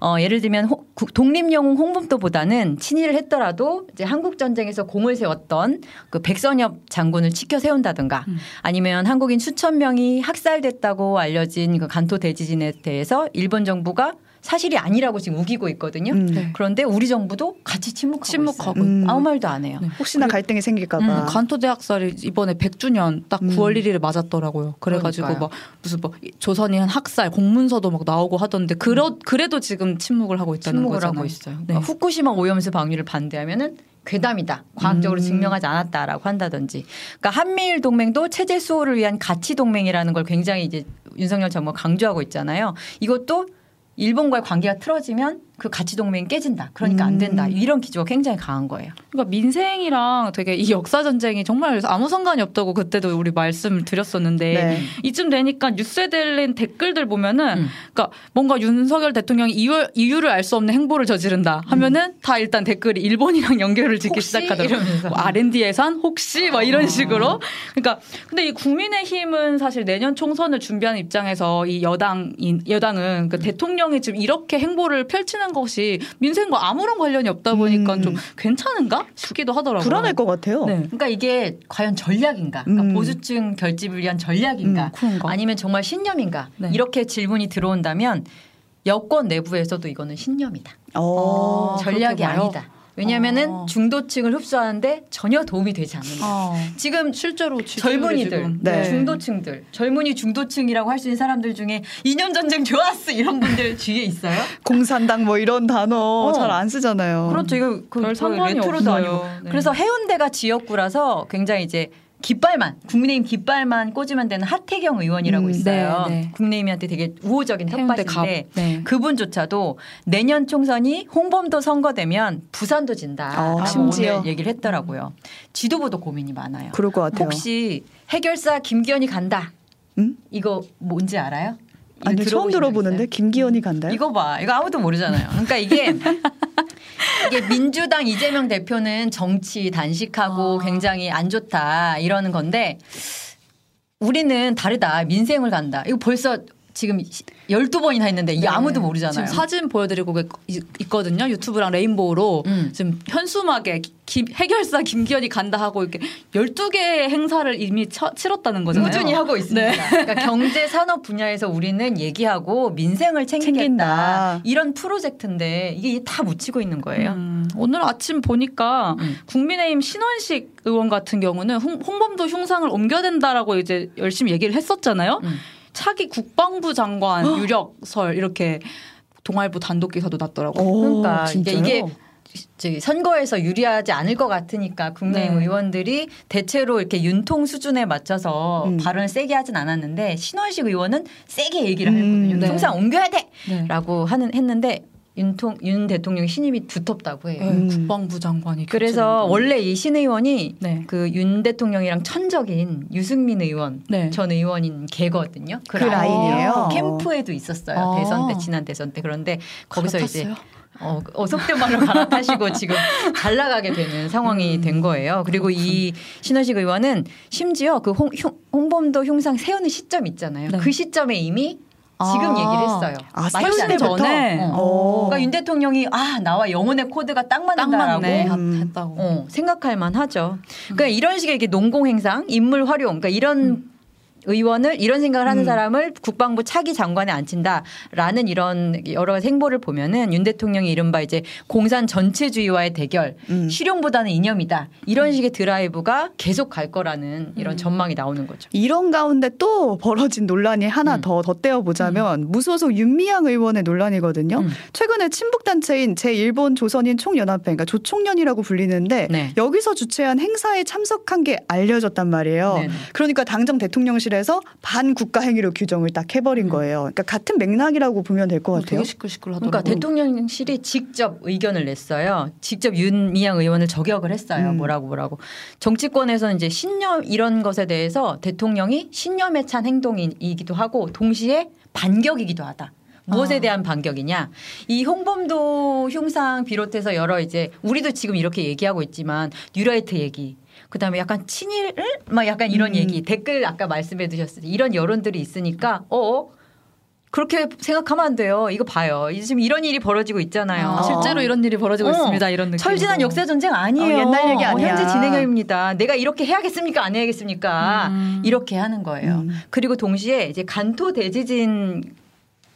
어 0.00 0.16
예를 0.20 0.40
들면 0.40 0.66
호- 0.66 0.84
구- 0.94 1.06
독립영웅 1.12 1.76
홍범도보다는 1.76 2.78
친일을 2.78 3.14
했더라도 3.14 3.86
이제 3.92 4.04
한국 4.04 4.38
전쟁에서 4.38 4.84
공을 4.84 5.16
세웠던 5.16 5.80
그 6.10 6.20
백선엽 6.20 6.90
장군을 6.90 7.30
치켜 7.30 7.58
세운다든가 7.58 8.24
음. 8.28 8.36
아니면 8.62 9.06
한국인 9.06 9.38
수천 9.38 9.78
명이 9.78 10.20
학살됐다고 10.20 11.18
알려진 11.18 11.78
그 11.78 11.88
간토 11.88 12.18
대지진에 12.18 12.72
대해서 12.82 13.28
일본 13.32 13.64
정부가 13.64 14.12
사실이 14.40 14.78
아니라고 14.78 15.18
지금 15.18 15.38
우기고 15.38 15.68
있거든요. 15.70 16.12
음. 16.12 16.26
네. 16.26 16.50
그런데 16.52 16.82
우리 16.82 17.08
정부도 17.08 17.56
같이 17.64 17.92
침묵하고, 17.92 18.24
침묵하고 18.24 18.80
있어요. 18.80 19.00
있고. 19.00 19.10
아무 19.10 19.20
말도 19.20 19.48
안 19.48 19.64
해요. 19.64 19.78
네. 19.82 19.88
혹시나 19.98 20.26
갈등이 20.26 20.60
생길까봐. 20.60 21.04
음, 21.04 21.26
간토 21.26 21.58
대학살이 21.58 22.14
이번에 22.22 22.54
100주년 22.54 23.24
딱 23.28 23.42
음. 23.42 23.48
9월 23.50 23.76
1일에 23.76 24.00
맞았더라고요. 24.00 24.76
그래가지고 24.80 25.26
그러니까요. 25.26 25.48
막 25.48 25.58
무슨 25.82 26.00
뭐 26.00 26.12
조선이 26.38 26.78
한 26.78 26.88
학살 26.88 27.30
공문서도 27.30 27.90
막 27.90 28.02
나오고 28.04 28.36
하던데 28.36 28.74
그러, 28.74 29.16
그래도 29.24 29.60
지금 29.60 29.98
침묵을 29.98 30.40
하고 30.40 30.54
있다는 30.54 30.78
침묵을 30.78 30.96
거잖아요. 30.96 31.18
하고 31.18 31.26
있어요. 31.26 31.56
네. 31.58 31.64
그러니까 31.66 31.86
후쿠시마 31.86 32.30
오염수 32.30 32.70
방류를 32.70 33.04
반대하면은 33.04 33.76
괴담이다. 34.06 34.64
과학적으로 34.74 35.20
음. 35.20 35.22
증명하지 35.22 35.66
않았다라고 35.66 36.22
한다든지. 36.26 36.86
그러니까 37.20 37.30
한미일 37.30 37.82
동맹도 37.82 38.28
체제 38.28 38.58
수호를 38.58 38.96
위한 38.96 39.18
가치 39.18 39.54
동맹이라는 39.54 40.12
걸 40.14 40.24
굉장히 40.24 40.64
이제 40.64 40.84
윤석열 41.18 41.50
정부가 41.50 41.78
강조하고 41.78 42.22
있잖아요. 42.22 42.74
이것도 43.00 43.48
일본과의 43.98 44.42
관계가 44.42 44.78
틀어지면 44.78 45.40
그 45.58 45.68
가치 45.68 45.96
동맹이 45.96 46.28
깨진다. 46.28 46.70
그러니까 46.72 47.04
안 47.04 47.18
된다. 47.18 47.46
음. 47.46 47.52
이런 47.52 47.80
기조가 47.80 48.04
굉장히 48.04 48.38
강한 48.38 48.68
거예요. 48.68 48.92
그러니까 49.10 49.28
민생이랑 49.30 50.30
되게 50.32 50.54
이 50.54 50.70
역사 50.70 51.02
전쟁이 51.02 51.44
정말 51.44 51.80
아무 51.84 52.08
상관이 52.08 52.40
없다고 52.42 52.74
그때도 52.74 53.18
우리 53.18 53.32
말씀을 53.32 53.84
드렸었는데 53.84 54.54
네. 54.54 54.80
이쯤 55.02 55.30
되니까 55.30 55.70
뉴스에 55.70 56.08
달린 56.10 56.54
댓글들 56.54 57.06
보면은 57.06 57.58
음. 57.58 57.68
그러니까 57.92 58.16
뭔가 58.32 58.60
윤석열 58.60 59.12
대통령이 59.12 59.52
이유, 59.52 59.86
이유를 59.94 60.30
알 60.30 60.48
수 60.48 60.56
없는 60.56 60.72
행보를 60.72 61.04
저지른다 61.04 61.62
하면은 61.66 62.14
다 62.22 62.38
일단 62.38 62.64
댓글이 62.64 63.00
일본이랑 63.02 63.58
연결을 63.60 63.98
짓기 63.98 64.20
시작하더라고요. 64.20 64.78
뭐 65.10 65.18
R&D 65.18 65.60
예산 65.60 65.96
혹시 65.96 66.50
막 66.50 66.62
이런 66.62 66.84
어. 66.84 66.86
식으로 66.86 67.40
그러니까 67.74 68.00
근데 68.28 68.46
이 68.46 68.52
국민의힘은 68.52 69.58
사실 69.58 69.84
내년 69.84 70.14
총선을 70.14 70.60
준비하는 70.60 71.00
입장에서 71.00 71.66
이 71.66 71.82
여당인 71.82 72.62
여당은 72.66 73.24
음. 73.24 73.28
그 73.28 73.38
대통령이 73.38 74.00
지금 74.00 74.20
이렇게 74.20 74.58
행보를 74.58 75.08
펼치는 75.08 75.47
것이 75.52 76.00
민생과 76.18 76.68
아무런 76.68 76.98
관련이 76.98 77.28
없다 77.28 77.54
보니까 77.54 77.94
음. 77.94 78.02
좀 78.02 78.14
괜찮은가 78.36 79.06
싶기도 79.14 79.52
하더라고요. 79.52 79.84
불안할 79.84 80.14
것 80.14 80.26
같아요. 80.26 80.64
네. 80.64 80.76
그러니까 80.76 81.08
이게 81.08 81.58
과연 81.68 81.96
전략인가? 81.96 82.64
그러니까 82.64 82.84
음. 82.84 82.94
보수층 82.94 83.56
결집을 83.56 83.98
위한 83.98 84.18
전략인가? 84.18 84.92
음? 85.02 85.18
아니면 85.24 85.56
정말 85.56 85.82
신념인가? 85.82 86.50
네. 86.56 86.70
이렇게 86.72 87.04
질문이 87.04 87.48
들어온다면 87.48 88.24
여권 88.86 89.28
내부에서도 89.28 89.86
이거는 89.88 90.16
신념이다. 90.16 90.72
어. 90.94 91.76
아, 91.78 91.82
전략이 91.82 92.16
그렇게 92.16 92.24
봐요? 92.24 92.42
아니다. 92.42 92.77
왜냐하면은 92.98 93.48
어. 93.50 93.66
중도층을 93.66 94.34
흡수하는데 94.34 95.04
전혀 95.08 95.44
도움이 95.44 95.72
되지 95.72 95.96
않는다. 95.96 96.26
어. 96.26 96.54
지금 96.76 97.12
실제로 97.12 97.60
젊은이들, 97.64 98.38
지금- 98.38 98.58
네. 98.60 98.84
중도층들, 98.84 99.64
젊은이 99.72 100.14
중도층이라고 100.16 100.90
할 100.90 100.98
수 100.98 101.06
있는 101.06 101.16
사람들 101.16 101.54
중에 101.54 101.82
이념 102.02 102.32
전쟁 102.32 102.64
좋았어 102.64 103.12
이런 103.12 103.38
분들 103.38 103.78
주위에 103.78 104.02
있어요. 104.02 104.34
공산당 104.64 105.24
뭐 105.24 105.38
이런 105.38 105.68
단어 105.68 105.96
어. 105.96 106.32
잘안 106.32 106.68
쓰잖아요. 106.68 107.28
그렇죠. 107.28 107.54
이거 107.54 107.82
그별 107.88 108.16
상관이 108.16 108.54
레트로도 108.54 108.76
없어요. 108.78 108.94
아니고. 108.96 109.24
네. 109.44 109.50
그래서 109.50 109.72
해운대가 109.72 110.28
지역구라서 110.30 111.26
굉장히 111.30 111.62
이제 111.62 111.90
깃발만 112.20 112.76
국민의힘 112.88 113.24
깃발만 113.24 113.92
꽂으면 113.94 114.28
되는 114.28 114.44
하태경 114.46 115.00
의원이라고 115.00 115.46
음, 115.46 115.50
있어요. 115.50 116.06
네, 116.08 116.20
네. 116.22 116.30
국민의힘한테 116.34 116.86
되게 116.88 117.14
우호적인. 117.22 117.68
텃밭인데 117.68 118.48
네. 118.54 118.82
그분조차도 118.84 119.78
내년 120.04 120.46
총선이 120.46 121.06
홍범도 121.14 121.60
선거되면 121.60 122.42
부산도 122.50 122.94
진다. 122.94 123.54
어, 123.54 123.64
심지어. 123.66 124.22
얘기를 124.26 124.50
했더라고요. 124.52 125.12
지도부도 125.52 126.00
고민이 126.00 126.32
많아요. 126.32 126.72
그럴 126.72 126.90
것 126.90 127.02
같아요. 127.02 127.24
혹시 127.24 127.84
해결사 128.10 128.58
김기현이 128.60 129.06
간다. 129.06 129.52
음? 129.98 130.16
이거 130.30 130.62
뭔지 130.78 131.18
알아요? 131.18 131.56
아니요 132.04 132.24
처음 132.26 132.50
들어보는데 132.50 132.96
있어요? 132.96 133.08
김기현이 133.10 133.60
간다요? 133.60 133.92
이거 133.92 134.12
봐. 134.12 134.40
이거 134.40 134.52
아무도 134.52 134.78
모르잖아요. 134.78 135.28
그러니까 135.30 135.56
이게 135.56 135.94
이게 137.26 137.46
민주당 137.46 138.06
이재명 138.06 138.48
대표는 138.48 139.10
정치 139.10 139.70
단식하고 139.70 140.60
아. 140.60 140.64
굉장히 140.64 141.10
안 141.10 141.28
좋다 141.28 141.98
이러는 141.98 142.32
건데 142.32 142.78
우리는 144.00 144.54
다르다. 144.54 145.04
민생을 145.04 145.50
간다. 145.50 145.82
이거 145.86 145.96
벌써 145.96 146.38
지금 146.78 146.98
12번이나 147.50 148.02
했는데 148.04 148.32
이게 148.34 148.42
네. 148.42 148.46
아무도 148.46 148.80
모르잖아요. 148.80 149.12
지금 149.12 149.26
사진 149.26 149.68
보여드리고 149.68 150.14
있- 150.46 150.62
있거든요. 150.82 151.28
유튜브랑 151.28 151.72
레인보우로 151.72 152.44
음. 152.46 152.70
지금 152.72 153.00
현수막에 153.08 153.82
김, 154.06 154.26
해결사 154.32 154.82
김기현이 154.82 155.28
간다 155.28 155.58
하고 155.58 155.82
이렇게 155.82 155.98
12개의 156.32 157.08
행사를 157.10 157.60
이미 157.60 157.88
쳐, 157.88 158.14
치렀다는 158.14 158.62
거잖아요. 158.62 158.92
꾸준히 158.92 159.12
하고 159.12 159.36
있습니다. 159.36 159.70
네. 159.72 159.76
그러니까 159.90 160.14
경제 160.24 160.68
산업 160.68 161.02
분야에서 161.02 161.48
우리는 161.48 161.98
얘기하고 161.98 162.70
민생을 162.70 163.26
챙기겠다. 163.26 163.58
챙긴다. 163.58 164.40
이런 164.44 164.72
프로젝트인데 164.72 165.74
이게 165.76 166.04
다 166.04 166.22
묻히고 166.22 166.60
있는 166.60 166.80
거예요. 166.80 167.10
음, 167.10 167.48
오늘 167.56 167.82
아침 167.84 168.20
보니까 168.20 168.94
음. 169.00 169.16
국민의힘 169.26 169.80
신원식 169.80 170.58
의원 170.64 170.88
같은 170.88 171.18
경우는 171.18 171.56
홍, 171.56 171.80
홍범도 171.84 172.26
흉상을 172.26 172.68
옮겨야 172.68 173.02
된다라고 173.02 173.56
이제 173.56 173.90
열심히 173.98 174.30
얘기를 174.30 174.54
했었잖아요. 174.54 175.20
음. 175.24 175.38
차기 175.78 176.08
국방부 176.08 176.74
장관 176.74 177.24
유력설 177.38 178.16
이렇게 178.16 178.58
동아일보 179.22 179.60
단독 179.60 179.92
기사도 179.92 180.16
났더라고요. 180.16 180.66
오, 180.66 181.02
그러니까 181.02 181.26
이게, 181.30 181.52
진짜요? 181.52 181.90
이게 182.58 182.80
선거에서 182.80 183.40
유리하지 183.40 183.92
않을 183.92 184.16
것 184.16 184.26
같으니까 184.26 184.92
국민의힘 184.92 185.38
네. 185.38 185.44
의원들이 185.44 186.08
대체로 186.28 186.80
이렇게 186.80 187.00
윤통 187.04 187.46
수준에 187.46 187.84
맞춰서 187.84 188.64
음. 188.66 188.76
발언을 188.78 189.06
세게 189.08 189.32
하진 189.32 189.54
않았는데 189.54 190.16
신원식 190.16 190.66
의원은 190.66 191.06
세게 191.28 191.66
얘기를 191.66 191.92
음, 191.92 191.96
했거든요. 191.96 192.40
네. 192.40 192.48
통상 192.48 192.76
옮겨야 192.76 193.08
네. 193.10 193.28
돼라고 193.46 194.04
하는 194.04 194.34
했는데 194.34 194.84
윤통 195.18 195.56
윤 195.64 195.86
대통령 195.86 196.26
신임이 196.26 196.66
두텁다고 196.68 197.28
해요. 197.30 197.38
네, 197.42 197.50
음. 197.50 197.68
국방부 197.68 198.20
장관이 198.20 198.66
그래서. 198.66 199.24
원래 199.24 199.58
이 199.58 199.74
신 199.74 199.96
의원이 199.96 200.56
네. 200.60 200.84
그윤 200.86 201.42
대통령이랑 201.42 202.02
천적인 202.02 202.88
유승민 202.92 203.40
의원 203.42 203.82
네. 203.88 204.10
전 204.10 204.30
의원인 204.32 204.86
개거든요. 204.86 205.60
그 205.68 205.76
라인이에요? 205.76 206.68
캠프에도 206.72 207.32
있었어요. 207.32 207.78
아. 207.78 207.96
대선 207.96 208.28
때 208.28 208.34
지난 208.38 208.64
대선 208.64 208.92
때 208.92 209.00
그런데 209.00 209.38
거기서 209.68 209.98
이제 209.98 210.24
갈아탔어요? 210.24 210.58
어, 210.80 211.00
어속된 211.14 211.58
말로 211.58 211.80
갈아타시고 211.80 212.52
지금 212.54 212.76
잘 213.16 213.34
나가게 213.36 213.72
되는 213.72 214.08
상황이 214.08 214.56
음, 214.56 214.60
된 214.60 214.80
거예요. 214.80 215.24
그리고 215.26 215.50
이 215.50 215.92
신원식 216.20 216.56
의원은 216.56 217.04
심지어 217.30 217.80
그 217.80 217.90
홍, 217.90 218.10
흉, 218.14 218.32
홍범도 218.52 219.04
흉상 219.04 219.36
세우는 219.36 219.68
시점 219.68 220.06
있잖아요. 220.06 220.50
네. 220.50 220.58
그 220.58 220.70
시점에 220.70 221.16
이미 221.16 221.58
지금 222.04 222.36
아. 222.36 222.38
얘기를 222.38 222.62
했어요. 222.62 222.96
아? 223.12 223.28
때부터? 223.66 223.96
전에? 223.96 224.44
어. 224.44 224.50
어. 224.54 225.06
그러니까 225.06 225.22
윤 225.22 225.30
대통령이 225.30 225.88
아 225.90 226.20
나와 226.22 226.50
영혼의 226.50 226.88
코드가 226.90 227.22
딱딱 227.22 227.44
맞는다라고 227.44 228.00
맞네 228.00 228.28
음. 228.28 228.60
했다고. 228.62 228.94
어, 228.98 229.24
생각할 229.28 229.76
만하죠. 229.76 230.38
그러니까 230.66 230.86
이런 230.86 231.18
식의 231.18 231.34
이렇게 231.34 231.46
농공 231.48 231.86
행상, 231.86 232.24
인물 232.28 232.64
활용, 232.64 233.00
그러니까 233.00 233.08
이런 233.08 233.67
의원을 234.28 234.80
이런 234.80 235.00
생각을 235.00 235.26
하는 235.26 235.42
음. 235.42 235.44
사람을 235.44 235.94
국방부 236.00 236.44
차기 236.44 236.74
장관에 236.74 237.10
앉힌다라는 237.10 238.28
이런 238.28 238.82
여러 238.92 239.14
가지 239.14 239.26
행보를 239.26 239.58
보면은 239.58 240.12
윤 240.12 240.22
대통령이 240.22 240.70
이른바 240.70 241.00
이제 241.00 241.22
공산 241.46 241.86
전체주의와의 241.86 242.74
대결, 242.74 243.16
음. 243.30 243.48
실용보다는 243.48 244.10
이념이다 244.10 244.68
이런 244.86 245.12
식의 245.12 245.30
드라이브가 245.30 246.10
계속 246.18 246.50
갈 246.50 246.70
거라는 246.70 247.32
이런 247.36 247.56
전망이 247.56 247.94
나오는 247.94 248.26
거죠. 248.26 248.48
이런 248.52 248.90
가운데 248.90 249.30
또 249.38 249.78
벌어진 249.78 250.26
논란이 250.26 250.66
하나 250.68 250.96
음. 250.96 251.00
더 251.00 251.22
덧대어 251.22 251.62
보자면 251.62 252.26
무소속 252.28 252.76
윤미향 252.76 253.26
의원의 253.26 253.62
논란이거든요. 253.62 254.38
음. 254.40 254.50
최근에 254.72 255.08
친북 255.08 255.44
단체인 255.44 255.94
제1본 255.94 256.54
조선인 256.54 256.98
총연합회, 256.98 257.44
그러니까 257.44 257.64
조총련이라고 257.64 258.42
불리는데 258.42 259.08
네. 259.10 259.32
여기서 259.36 259.74
주최한 259.74 260.18
행사에 260.18 260.64
참석한 260.64 261.24
게 261.24 261.38
알려졌단 261.48 262.08
말이에요. 262.08 262.54
네네. 262.54 262.72
그러니까 262.92 263.24
당정 263.24 263.58
대통령실에 263.58 264.17
서 264.22 264.40
반국가 264.62 265.20
행위로 265.20 265.52
규정을 265.52 265.90
딱 265.90 266.14
해버린 266.14 266.48
거예요. 266.48 266.80
그러니까 266.80 267.02
같은 267.04 267.38
맥락이라고 267.38 268.02
보면 268.02 268.28
될것 268.28 268.52
어, 268.52 268.60
같아요. 268.60 268.80
되게 268.80 268.84
시끌시끌하더라고. 268.84 269.50
그러니까 269.50 269.72
대통령실이 269.72 270.58
직접 270.58 271.18
의견을 271.22 271.64
냈어요. 271.64 272.30
직접 272.40 272.74
윤미향 272.74 273.38
의원을 273.38 273.68
저격을 273.68 274.10
했어요. 274.10 274.50
음. 274.50 274.56
뭐라고 274.56 274.86
뭐라고. 274.86 275.18
정치권에서는 275.60 276.36
이제 276.36 276.48
신념 276.48 277.04
이런 277.04 277.42
것에 277.42 277.66
대해서 277.66 278.18
대통령이 278.20 278.88
신념에 278.90 279.46
찬 279.46 279.66
행동이기도 279.66 280.54
하고 280.54 280.90
동시에 280.92 281.48
반격이기도 281.72 282.44
하다. 282.44 282.72
무엇에 283.08 283.36
아. 283.36 283.40
대한 283.40 283.62
반격이냐? 283.62 284.30
이 284.68 284.84
홍범도 284.84 285.88
흉상 285.90 286.44
비롯해서 286.44 286.94
여러 286.94 287.20
이제 287.20 287.50
우리도 287.62 287.92
지금 287.92 288.16
이렇게 288.16 288.44
얘기하고 288.44 288.82
있지만 288.82 289.30
뉴라이트 289.56 289.94
얘기. 289.94 290.36
그다음에 290.68 290.98
약간 290.98 291.26
친일 291.26 291.74
막 292.10 292.26
약간 292.26 292.50
이런 292.50 292.70
음. 292.70 292.74
얘기 292.76 293.02
댓글 293.02 293.44
아까 293.46 293.66
말씀해 293.66 294.08
주셨을 294.08 294.42
때 294.42 294.48
이런 294.48 294.74
여론들이 294.74 295.20
있으니까 295.20 295.84
어 295.90 296.30
그렇게 297.10 297.46
생각하면 297.58 298.04
안 298.04 298.16
돼요. 298.16 298.48
이거 298.50 298.64
봐요. 298.64 299.08
이제 299.10 299.22
지금 299.22 299.40
이런 299.40 299.64
일이 299.64 299.78
벌어지고 299.78 300.20
있잖아요. 300.20 300.68
아, 300.68 300.82
실제로 300.82 301.22
이런 301.22 301.42
일이 301.42 301.56
벌어지고 301.56 301.88
어. 301.88 301.92
있습니다. 301.92 302.28
이런 302.28 302.48
느낌. 302.50 302.58
철진한 302.58 303.00
역사 303.00 303.24
전쟁 303.24 303.54
아니에요. 303.54 303.96
어, 303.96 304.00
옛날 304.00 304.30
얘기 304.30 304.44
아니야. 304.44 304.68
현재 304.68 304.86
진행형입니다. 304.86 305.74
내가 305.74 305.94
이렇게 305.94 306.26
해야겠습니까? 306.26 306.84
안 306.84 306.94
해야겠습니까? 306.94 307.88
음. 307.88 308.22
이렇게 308.24 308.56
하는 308.56 308.82
거예요. 308.82 309.20
음. 309.20 309.30
그리고 309.48 309.76
동시에 309.76 310.26
이제 310.26 310.44
간토 310.44 310.92
대지진 310.92 311.82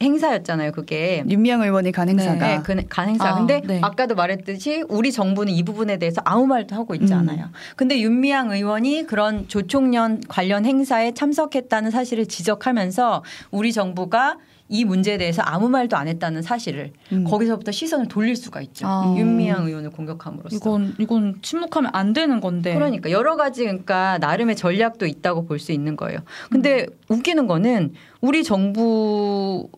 행사였잖아요. 0.03 0.71
그게. 0.73 1.23
윤미향 1.27 1.61
의원이 1.63 1.91
간 1.91 2.09
행사가 2.09 2.47
네, 2.47 2.61
그 2.63 2.75
간 2.89 3.09
행사. 3.09 3.29
아, 3.29 3.35
근데 3.35 3.61
네. 3.65 3.79
아까도 3.81 4.15
말했듯이 4.15 4.83
우리 4.89 5.11
정부는 5.11 5.53
이 5.53 5.63
부분에 5.63 5.97
대해서 5.97 6.21
아무 6.25 6.45
말도 6.45 6.75
하고 6.75 6.93
있지 6.95 7.13
음. 7.13 7.19
않아요. 7.19 7.49
근데 7.75 7.99
윤미향 7.99 8.51
의원이 8.51 9.05
그런 9.07 9.47
조총련 9.47 10.21
관련 10.27 10.65
행사에 10.65 11.13
참석했다는 11.13 11.91
사실을 11.91 12.25
지적하면서 12.27 13.23
우리 13.51 13.71
정부가 13.73 14.37
이 14.69 14.85
문제에 14.85 15.17
대해서 15.17 15.41
아무 15.43 15.69
말도 15.69 15.97
안 15.97 16.07
했다는 16.07 16.41
사실을 16.41 16.93
음. 17.11 17.25
거기서부터 17.25 17.71
시선을 17.71 18.07
돌릴 18.07 18.35
수가 18.35 18.61
있죠. 18.61 18.87
아. 18.87 19.13
윤미향 19.17 19.67
의원을 19.67 19.91
공격함으로써. 19.91 20.55
이건 20.55 20.95
이건 20.99 21.35
침묵하면 21.41 21.91
안 21.93 22.13
되는 22.13 22.39
건데. 22.39 22.73
그러니까 22.73 23.11
여러 23.11 23.35
가지 23.35 23.63
그러니까 23.63 24.17
나름의 24.19 24.55
전략도 24.55 25.05
있다고 25.05 25.45
볼 25.45 25.59
수 25.59 25.71
있는 25.73 25.95
거예요. 25.95 26.19
근데 26.49 26.87
웃기는 27.09 27.45
거는 27.45 27.93
우리 28.21 28.43
정부 28.43 29.69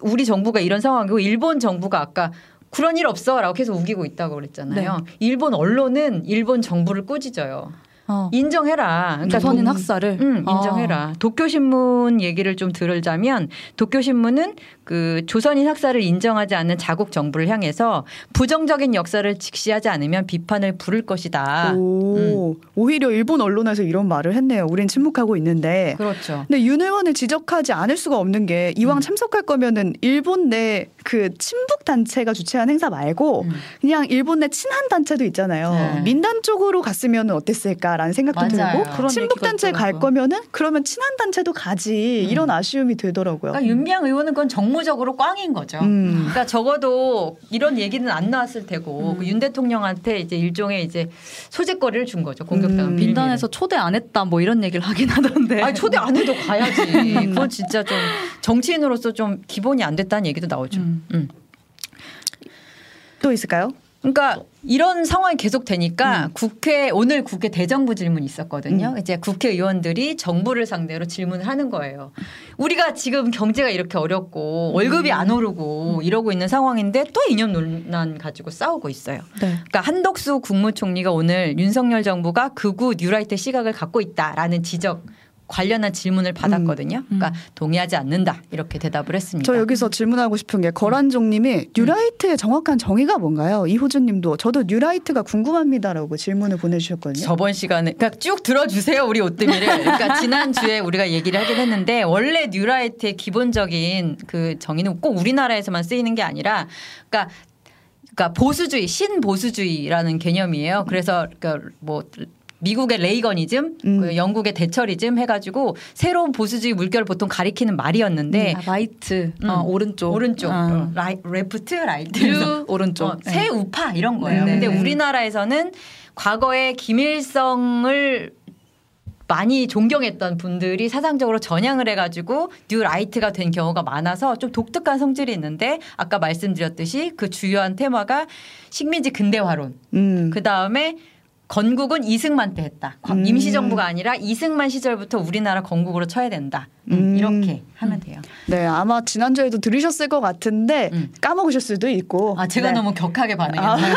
우리 0.00 0.24
정부가 0.24 0.60
이런 0.60 0.80
상황이고 0.80 1.18
일본 1.20 1.60
정부가 1.60 2.00
아까 2.00 2.32
그런 2.70 2.96
일 2.96 3.06
없어라고 3.06 3.54
계속 3.54 3.74
우기고 3.76 4.04
있다고 4.04 4.34
그랬잖아요. 4.36 4.98
일본 5.20 5.54
언론은 5.54 6.24
일본 6.26 6.62
정부를 6.62 7.06
꾸짖어요. 7.06 7.72
어. 8.08 8.30
인정해라. 8.32 9.14
그러니까 9.16 9.38
조선인 9.40 9.64
도- 9.64 9.70
학살을 9.70 10.18
응, 10.20 10.44
아. 10.46 10.52
인정해라. 10.52 11.12
도쿄 11.18 11.48
신문 11.48 12.20
얘기를 12.20 12.54
좀 12.54 12.70
들자면 12.70 13.48
도쿄 13.76 14.00
신문은 14.00 14.54
그 14.86 15.22
조선인 15.26 15.66
학살을 15.66 16.00
인정하지 16.00 16.54
않는 16.54 16.78
자국 16.78 17.10
정부를 17.10 17.48
향해서 17.48 18.06
부정적인 18.32 18.94
역사를 18.94 19.36
직시하지 19.36 19.88
않으면 19.88 20.28
비판을 20.28 20.78
부를 20.78 21.02
것이다. 21.02 21.74
오, 21.74 22.54
오히려 22.76 23.10
일본 23.10 23.40
언론에서 23.40 23.82
이런 23.82 24.06
말을 24.06 24.34
했네요. 24.34 24.64
우린 24.70 24.86
침묵하고 24.86 25.36
있는데. 25.38 25.96
그렇죠. 25.98 26.44
근데 26.46 26.62
윤 26.62 26.80
의원을 26.80 27.14
지적하지 27.14 27.72
않을 27.72 27.96
수가 27.96 28.16
없는 28.18 28.46
게 28.46 28.72
이왕 28.76 28.98
음. 28.98 29.00
참석할 29.00 29.42
거면은 29.42 29.92
일본 30.00 30.48
내 30.48 30.86
그 31.06 31.32
친북 31.38 31.84
단체가 31.84 32.32
주최한 32.32 32.68
행사 32.68 32.90
말고 32.90 33.42
음. 33.42 33.50
그냥 33.80 34.06
일본 34.10 34.40
내 34.40 34.48
친한 34.48 34.88
단체도 34.88 35.24
있잖아요. 35.26 35.70
네. 35.70 36.00
민단 36.00 36.42
쪽으로 36.42 36.82
갔으면 36.82 37.30
어땠을까라는 37.30 38.12
생각도 38.12 38.56
맞아요. 38.56 38.82
들고 38.82 39.08
친북 39.08 39.40
단체 39.40 39.70
갈. 39.70 39.92
거면은 39.96 40.40
그러면 40.50 40.82
친한 40.82 41.16
단체도 41.16 41.52
가지 41.52 42.24
음. 42.26 42.30
이런 42.30 42.50
아쉬움이 42.50 42.96
들더라고요. 42.96 43.52
그러니까 43.52 43.64
윤미향 43.64 44.04
의원은 44.04 44.34
그건 44.34 44.48
정 44.48 44.72
무적으로 44.76 45.16
꽝인 45.16 45.52
거죠. 45.52 45.78
음. 45.80 46.14
그러니까 46.18 46.44
적어도 46.46 47.38
이런 47.50 47.78
얘기는 47.78 48.08
안 48.10 48.30
나왔을 48.30 48.66
테고 48.66 49.12
음. 49.12 49.18
그윤 49.18 49.38
대통령한테 49.38 50.18
이제 50.18 50.36
일종의 50.36 50.84
이제 50.84 51.08
소재거리를 51.50 52.04
준 52.06 52.22
거죠. 52.22 52.44
공격당한 52.44 52.92
음. 52.92 52.96
민단에서 52.96 53.48
초대 53.48 53.76
안 53.76 53.94
했다 53.94 54.24
뭐 54.24 54.40
이런 54.40 54.62
얘기를 54.62 54.84
하긴 54.84 55.08
하던데. 55.08 55.62
아니 55.62 55.74
초대 55.74 55.96
안 55.96 56.16
해도 56.16 56.34
가야지. 56.34 56.82
그건 57.32 57.48
진짜 57.48 57.82
좀 57.82 57.96
정치인으로서 58.42 59.12
좀 59.12 59.42
기본이 59.46 59.82
안 59.82 59.96
됐다는 59.96 60.26
얘기도 60.26 60.46
나오죠. 60.46 60.80
음. 60.80 61.04
음. 61.14 61.28
또 63.22 63.32
있을까요? 63.32 63.70
그러니까 64.12 64.44
이런 64.62 65.04
상황이 65.04 65.36
계속 65.36 65.64
되니까 65.64 66.30
국회 66.32 66.90
오늘 66.90 67.24
국회 67.24 67.48
대정부 67.48 67.96
질문이 67.96 68.24
있었거든요. 68.24 68.94
음. 68.96 68.98
이제 68.98 69.16
국회의원들이 69.16 70.16
정부를 70.16 70.64
상대로 70.64 71.06
질문을 71.06 71.46
하는 71.46 71.70
거예요. 71.70 72.12
우리가 72.56 72.94
지금 72.94 73.32
경제가 73.32 73.68
이렇게 73.68 73.98
어렵고 73.98 74.72
월급이 74.74 75.10
안 75.10 75.30
오르고 75.30 76.02
이러고 76.04 76.30
있는 76.30 76.46
상황인데 76.46 77.06
또 77.12 77.20
이념 77.28 77.52
논란 77.52 78.16
가지고 78.18 78.50
싸우고 78.50 78.88
있어요. 78.88 79.18
네. 79.40 79.54
그러니까 79.54 79.80
한덕수 79.80 80.40
국무총리가 80.40 81.10
오늘 81.10 81.58
윤석열 81.58 82.04
정부가 82.04 82.50
극우 82.50 82.94
뉴라이트 82.98 83.36
시각을 83.36 83.72
갖고 83.72 84.00
있다라는 84.00 84.62
지적 84.62 85.04
관련한 85.48 85.92
질문을 85.92 86.32
받았거든요. 86.32 87.04
그러니까 87.04 87.32
동의하지 87.54 87.96
않는다 87.96 88.42
이렇게 88.50 88.78
대답을 88.78 89.14
했습니다. 89.14 89.50
저 89.50 89.58
여기서 89.58 89.90
질문하고 89.90 90.36
싶은 90.36 90.60
게 90.60 90.70
거란종님이 90.70 91.68
뉴라이트의 91.76 92.36
정확한 92.36 92.78
정의가 92.78 93.18
뭔가요? 93.18 93.66
이호준님도 93.66 94.36
저도 94.38 94.64
뉴라이트가 94.66 95.22
궁금합니다라고 95.22 96.16
질문을 96.16 96.56
보내주셨거든요. 96.56 97.24
저번 97.24 97.52
시간에 97.52 97.92
그러니까 97.92 98.18
쭉 98.18 98.42
들어주세요 98.42 99.04
우리 99.04 99.20
오뜨미를 99.20 99.66
그러니까 99.66 100.18
지난 100.20 100.52
주에 100.52 100.78
우리가 100.80 101.10
얘기를 101.10 101.40
하긴 101.40 101.56
했는데 101.56 102.02
원래 102.02 102.48
뉴라이트의 102.48 103.16
기본적인 103.16 104.18
그 104.26 104.58
정의는 104.58 105.00
꼭 105.00 105.16
우리나라에서만 105.18 105.82
쓰이는 105.82 106.14
게 106.14 106.22
아니라 106.22 106.66
그러니까 107.08 107.32
그러니까 108.16 108.32
보수주의 108.32 108.86
신보수주의라는 108.86 110.18
개념이에요. 110.18 110.86
그래서 110.88 111.28
그러니까 111.38 111.68
뭐 111.80 112.02
미국의 112.58 112.98
레이거니즘, 112.98 113.78
음. 113.84 114.00
그 114.00 114.16
영국의 114.16 114.54
대처리즘 114.54 115.18
해가지고 115.18 115.76
새로운 115.94 116.32
보수주의 116.32 116.74
물결을 116.74 117.04
보통 117.04 117.28
가리키는 117.28 117.76
말이었는데 117.76 118.54
아, 118.56 118.60
right 118.64 119.32
음. 119.42 119.48
어, 119.48 119.62
오른쪽 119.62 120.12
오른쪽 120.12 120.50
아. 120.50 120.66
어, 120.66 120.90
라이, 120.94 121.16
left 121.24 121.74
right 121.74 122.26
new 122.26 122.64
오른쪽 122.68 123.06
어, 123.06 123.18
새 123.24 123.48
우파 123.48 123.92
이런 123.92 124.20
거예요. 124.20 124.44
네. 124.44 124.52
근데 124.52 124.68
네. 124.68 124.80
우리나라에서는 124.80 125.72
과거에 126.14 126.72
김일성을 126.72 128.32
많이 129.28 129.66
존경했던 129.66 130.36
분들이 130.36 130.88
사상적으로 130.88 131.38
전향을 131.38 131.88
해가지고 131.88 132.52
뉴 132.68 132.82
라이트가 132.82 133.32
된 133.32 133.50
경우가 133.50 133.82
많아서 133.82 134.36
좀 134.36 134.52
독특한 134.52 134.98
성질이 134.98 135.32
있는데 135.32 135.80
아까 135.96 136.18
말씀드렸듯이 136.18 137.12
그 137.16 137.28
주요한 137.28 137.76
테마가 137.76 138.26
식민지 138.70 139.10
근대화론 139.10 139.74
음. 139.94 140.30
그 140.32 140.42
다음에 140.42 140.96
건국은 141.48 142.02
이승만 142.04 142.54
때 142.54 142.62
했다. 142.62 142.96
음. 143.10 143.24
임시정부가 143.24 143.84
아니라 143.84 144.14
이승만 144.16 144.68
시절부터 144.68 145.18
우리나라 145.18 145.62
건국으로 145.62 146.06
쳐야 146.06 146.28
된다. 146.28 146.68
음. 146.90 147.16
이렇게 147.16 147.62
하면 147.76 148.00
돼요. 148.00 148.20
네, 148.46 148.66
아마 148.66 149.04
지난주에도 149.04 149.58
들으셨을 149.58 150.08
것 150.08 150.20
같은데 150.20 150.90
음. 150.92 151.12
까먹으실 151.20 151.60
수도 151.60 151.88
있고. 151.88 152.34
아 152.38 152.46
제가 152.48 152.68
네. 152.68 152.74
너무 152.74 152.94
격하게 152.94 153.36
반응했나요? 153.36 153.94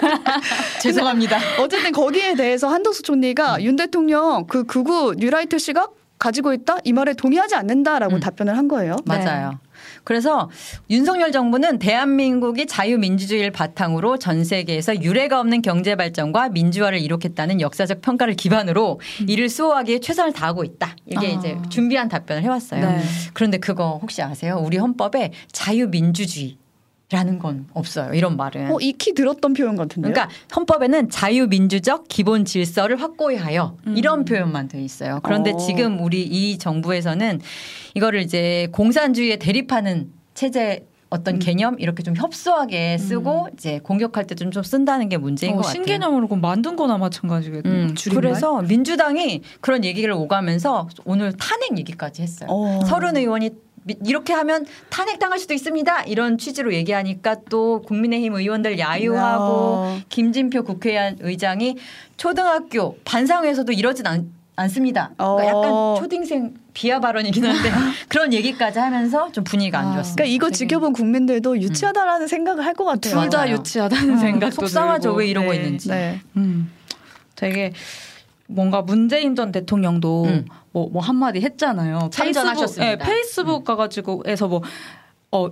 죄송합니다. 0.82 1.38
어쨌든 1.60 1.92
거기에 1.92 2.34
대해서 2.34 2.68
한덕수 2.68 3.02
총리가 3.02 3.56
음. 3.56 3.62
윤 3.62 3.76
대통령 3.76 4.46
그 4.46 4.64
극우 4.64 5.14
뉴라이트 5.16 5.58
시각 5.58 5.94
가지고 6.18 6.52
있다 6.52 6.76
이 6.84 6.92
말에 6.92 7.14
동의하지 7.14 7.54
않는다라고 7.54 8.16
음. 8.16 8.20
답변을 8.20 8.56
한 8.56 8.66
거예요. 8.68 8.96
맞아요. 9.04 9.58
그래서 10.04 10.50
윤석열 10.88 11.32
정부는 11.32 11.78
대한민국이 11.78 12.66
자유민주주의를 12.66 13.50
바탕으로 13.50 14.18
전 14.18 14.44
세계에서 14.44 15.02
유례가 15.02 15.40
없는 15.40 15.62
경제 15.62 15.94
발전과 15.96 16.50
민주화를 16.50 16.98
이룩했다는 16.98 17.60
역사적 17.60 18.00
평가를 18.00 18.34
기반으로 18.34 19.00
이를 19.26 19.48
수호하기에 19.48 20.00
최선을 20.00 20.32
다하고 20.32 20.64
있다. 20.64 20.96
이게 21.06 21.26
아. 21.26 21.30
이제 21.30 21.56
준비한 21.68 22.08
답변을 22.08 22.42
해왔어요. 22.42 22.80
네. 22.80 23.00
그런데 23.32 23.58
그거 23.58 23.98
혹시 24.00 24.22
아세요? 24.22 24.60
우리 24.64 24.76
헌법에 24.78 25.32
자유민주주의. 25.52 26.58
라는 27.12 27.38
건 27.40 27.66
없어요. 27.74 28.14
이런 28.14 28.36
말은. 28.36 28.70
어, 28.72 28.76
익히 28.80 29.14
들었던 29.14 29.52
표현 29.52 29.74
같은데요. 29.74 30.12
그러니까 30.12 30.32
헌법에는 30.54 31.10
자유민주적 31.10 32.06
기본 32.08 32.44
질서를 32.44 33.00
확고히 33.02 33.36
하여 33.36 33.76
이런 33.96 34.24
표현만 34.24 34.68
돼 34.68 34.80
있어요. 34.82 35.18
그런데 35.24 35.50
어. 35.52 35.56
지금 35.56 36.00
우리 36.04 36.22
이 36.22 36.56
정부에서는 36.58 37.40
이거를 37.94 38.20
이제 38.22 38.68
공산주의에 38.72 39.36
대립하는 39.36 40.12
체제 40.34 40.86
어떤 41.12 41.40
개념 41.40 41.74
이렇게 41.80 42.04
좀 42.04 42.14
협소하게 42.16 42.96
쓰고 42.98 43.48
이제 43.54 43.80
공격할 43.82 44.28
때 44.28 44.36
좀 44.36 44.52
좀 44.52 44.62
쓴다는 44.62 45.08
게 45.08 45.16
문제인 45.16 45.54
어, 45.54 45.56
것 45.56 45.62
같아요. 45.62 45.72
신개념으로 45.82 46.28
그럼 46.28 46.40
만든 46.40 46.76
거나 46.76 46.98
마찬가지겠네요. 46.98 47.86
음. 47.88 47.94
그래서 48.14 48.62
민주당이 48.62 49.42
그런 49.60 49.84
얘기를 49.84 50.12
오가면서 50.12 50.88
오늘 51.04 51.32
탄핵 51.32 51.76
얘기까지 51.76 52.22
했어요. 52.22 52.48
어. 52.48 52.84
서른 52.86 53.16
의원이 53.16 53.50
미- 53.50 53.56
이렇게 54.04 54.32
하면 54.34 54.66
탄핵당할 54.90 55.38
수도 55.38 55.54
있습니다. 55.54 56.02
이런 56.04 56.38
취지로 56.38 56.72
얘기하니까 56.74 57.36
또 57.48 57.82
국민의힘 57.82 58.34
의원들 58.34 58.78
야유하고 58.78 59.86
야. 59.86 60.00
김진표 60.08 60.64
국회의원 60.64 61.16
의장이 61.20 61.76
초등학교 62.16 62.98
반상회에서도 63.04 63.72
이러진 63.72 64.06
않, 64.06 64.30
않습니다. 64.56 65.10
그러니까 65.16 65.46
약간 65.46 65.64
어. 65.72 65.96
초딩생 65.98 66.54
비하 66.74 67.00
발언이긴 67.00 67.44
한데 67.46 67.70
그런 68.08 68.32
얘기까지 68.34 68.78
하면서 68.78 69.32
좀 69.32 69.42
분위기가 69.44 69.78
안 69.78 69.86
아. 69.88 69.92
좋았습니다. 69.94 70.16
그러니까 70.16 70.34
이거 70.34 70.46
되게- 70.48 70.56
지켜본 70.58 70.92
국민들도 70.92 71.58
유치하다라는 71.60 72.26
생각을 72.28 72.64
할 72.66 72.74
것 72.74 72.84
같아요. 72.84 73.20
둘 73.20 73.30
다. 73.30 73.50
유치하다는 73.50 74.14
어, 74.14 74.18
생각도 74.18 74.54
속상하죠. 74.56 75.02
들고. 75.02 75.16
왜 75.18 75.26
이러고 75.28 75.50
네. 75.52 75.56
있는지. 75.56 75.88
네. 75.88 76.20
음. 76.36 76.70
되게 77.34 77.72
뭔가 78.50 78.82
문재인 78.82 79.34
전 79.34 79.52
대통령도 79.52 80.24
음. 80.24 80.46
뭐, 80.72 80.88
뭐 80.90 81.02
한마디 81.02 81.40
했잖아요. 81.40 82.10
참전하셨습니다. 82.12 82.96
페이스북, 82.96 83.08
예, 83.08 83.12
페이스북 83.14 83.64
가가지고에서 83.64 84.48
뭐, 84.48 84.62
어, 85.32 85.48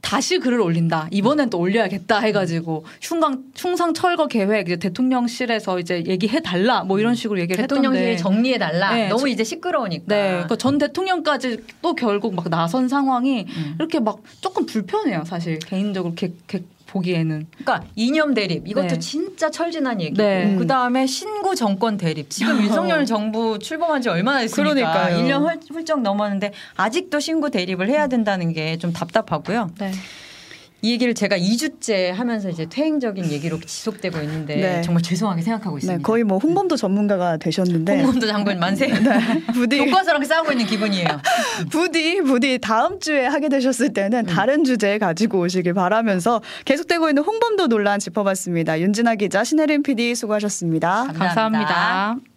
다시 0.00 0.38
글을 0.38 0.60
올린다. 0.60 1.08
이번엔 1.10 1.48
또 1.48 1.58
올려야겠다 1.58 2.18
해가지고 2.20 2.84
흉강, 3.00 3.44
흉상 3.56 3.94
철거 3.94 4.26
계획 4.26 4.66
이제 4.66 4.76
대통령실에서 4.76 5.78
이제 5.80 6.04
얘기해 6.06 6.42
달라 6.42 6.84
뭐 6.84 6.98
이런 7.00 7.14
식으로 7.14 7.40
얘기를 7.40 7.62
대통령실이 7.62 8.10
했던데. 8.10 8.22
정리해 8.22 8.58
달라. 8.58 8.92
네, 8.94 9.08
너무 9.08 9.22
저- 9.22 9.26
이제 9.28 9.44
시끄러우니까. 9.44 10.04
네, 10.14 10.28
그러니까 10.32 10.56
전 10.56 10.76
대통령까지 10.76 11.56
또 11.80 11.94
결국 11.94 12.34
막 12.34 12.50
나선 12.50 12.86
상황이 12.88 13.46
음. 13.48 13.74
이렇게 13.78 13.98
막 13.98 14.18
조금 14.42 14.66
불편해요, 14.66 15.24
사실 15.24 15.58
개인적으로 15.58 16.14
개, 16.14 16.32
개, 16.46 16.60
보기에는. 16.86 17.46
그러니까 17.58 17.88
이념 17.96 18.34
대립 18.34 18.68
이것도 18.68 18.86
네. 18.86 18.98
진짜 19.00 19.50
철진한 19.50 20.00
얘기고 20.00 20.22
네. 20.22 20.54
그 20.58 20.66
다음에 20.66 21.06
신 21.06 21.33
구 21.54 21.56
정권 21.56 21.96
대립 21.96 22.28
지금 22.30 22.58
윤석열 22.62 23.06
정부 23.06 23.58
출범한 23.60 24.02
지 24.02 24.08
얼마나 24.08 24.40
됐습니까? 24.40 24.74
그러니까요. 24.74 25.18
1년 25.24 25.42
훌- 25.48 25.60
훌쩍 25.70 26.02
넘었는데 26.02 26.52
아직도 26.76 27.20
신구 27.20 27.50
대립을 27.50 27.88
해야 27.88 28.08
된다는 28.08 28.52
게 28.52 28.74
좀 28.78 28.92
답답하고요. 28.92 29.70
네. 29.78 29.92
이 30.84 30.90
얘기를 30.90 31.14
제가 31.14 31.38
2주째 31.38 32.12
하면서 32.12 32.50
이제 32.50 32.66
퇴행적인 32.66 33.32
얘기로 33.32 33.58
지속되고 33.58 34.18
있는데 34.20 34.56
네. 34.56 34.82
정말 34.82 35.02
죄송하게 35.02 35.40
생각하고 35.40 35.78
있습니다. 35.78 35.96
네, 35.96 36.02
거의 36.02 36.24
뭐 36.24 36.36
홍범도 36.36 36.76
전문가가 36.76 37.38
되셨는데 37.38 38.02
홍범도 38.02 38.26
장군 38.26 38.58
만세. 38.58 38.88
부디 39.54 39.78
교과서랑 39.78 40.22
싸우고 40.22 40.52
있는 40.52 40.66
기분이에요. 40.66 41.08
부디 41.70 42.20
부디 42.20 42.58
다음 42.58 43.00
주에 43.00 43.24
하게 43.24 43.48
되셨을 43.48 43.94
때는 43.94 44.26
다른 44.26 44.62
주제 44.64 44.98
가지고 44.98 45.40
오시길 45.40 45.72
바라면서 45.72 46.42
계속되고 46.66 47.08
있는 47.08 47.22
홍범도 47.22 47.68
논란 47.68 47.98
짚어봤습니다. 47.98 48.78
윤진아 48.78 49.14
기자, 49.14 49.42
신혜림 49.42 49.84
PD 49.84 50.14
수고하셨습니다. 50.14 51.06
감사합니다. 51.14 51.24
감사합니다. 51.24 52.33